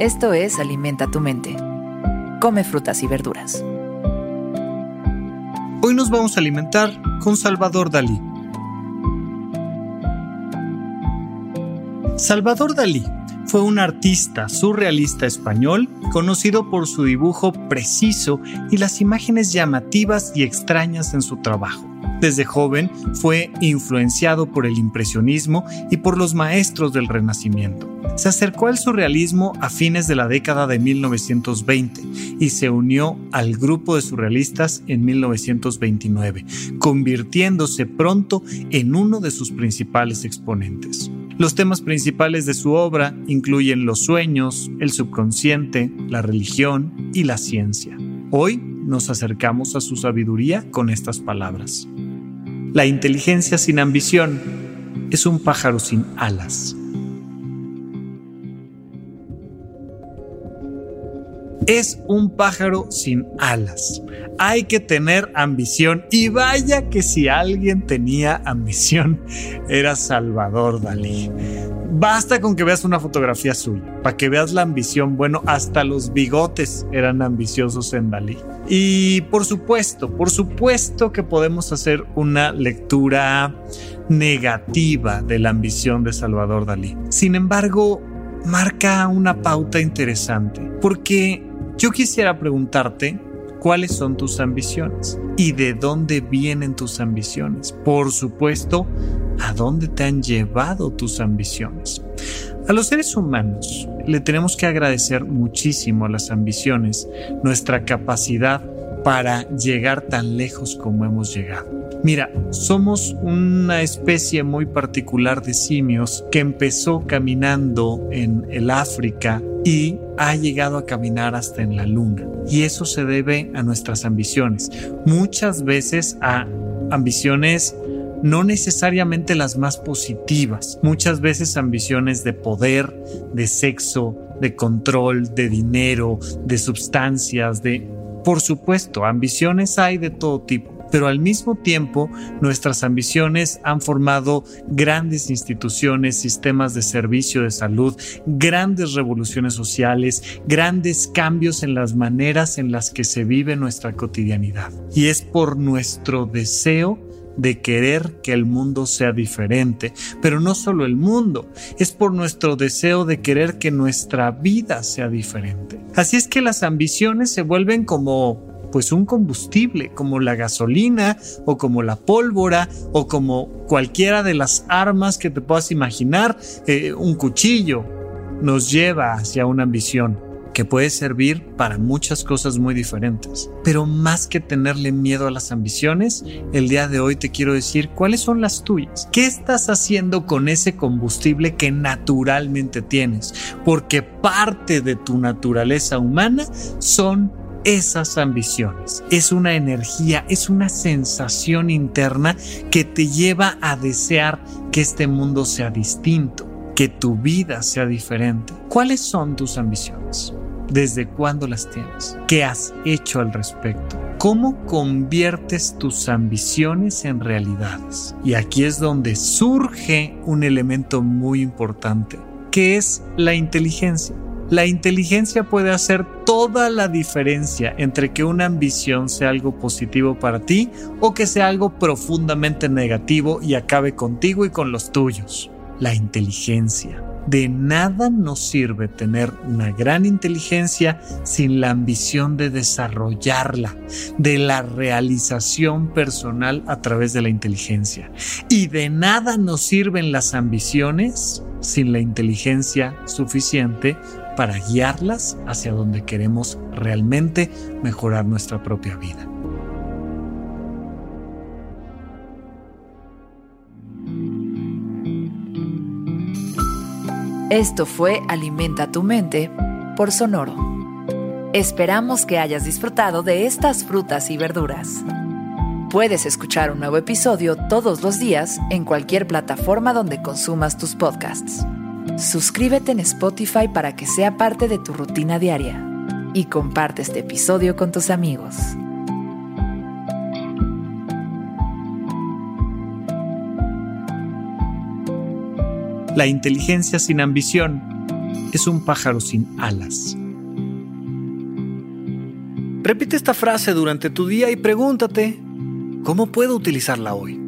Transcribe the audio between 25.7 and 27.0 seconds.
y por los maestros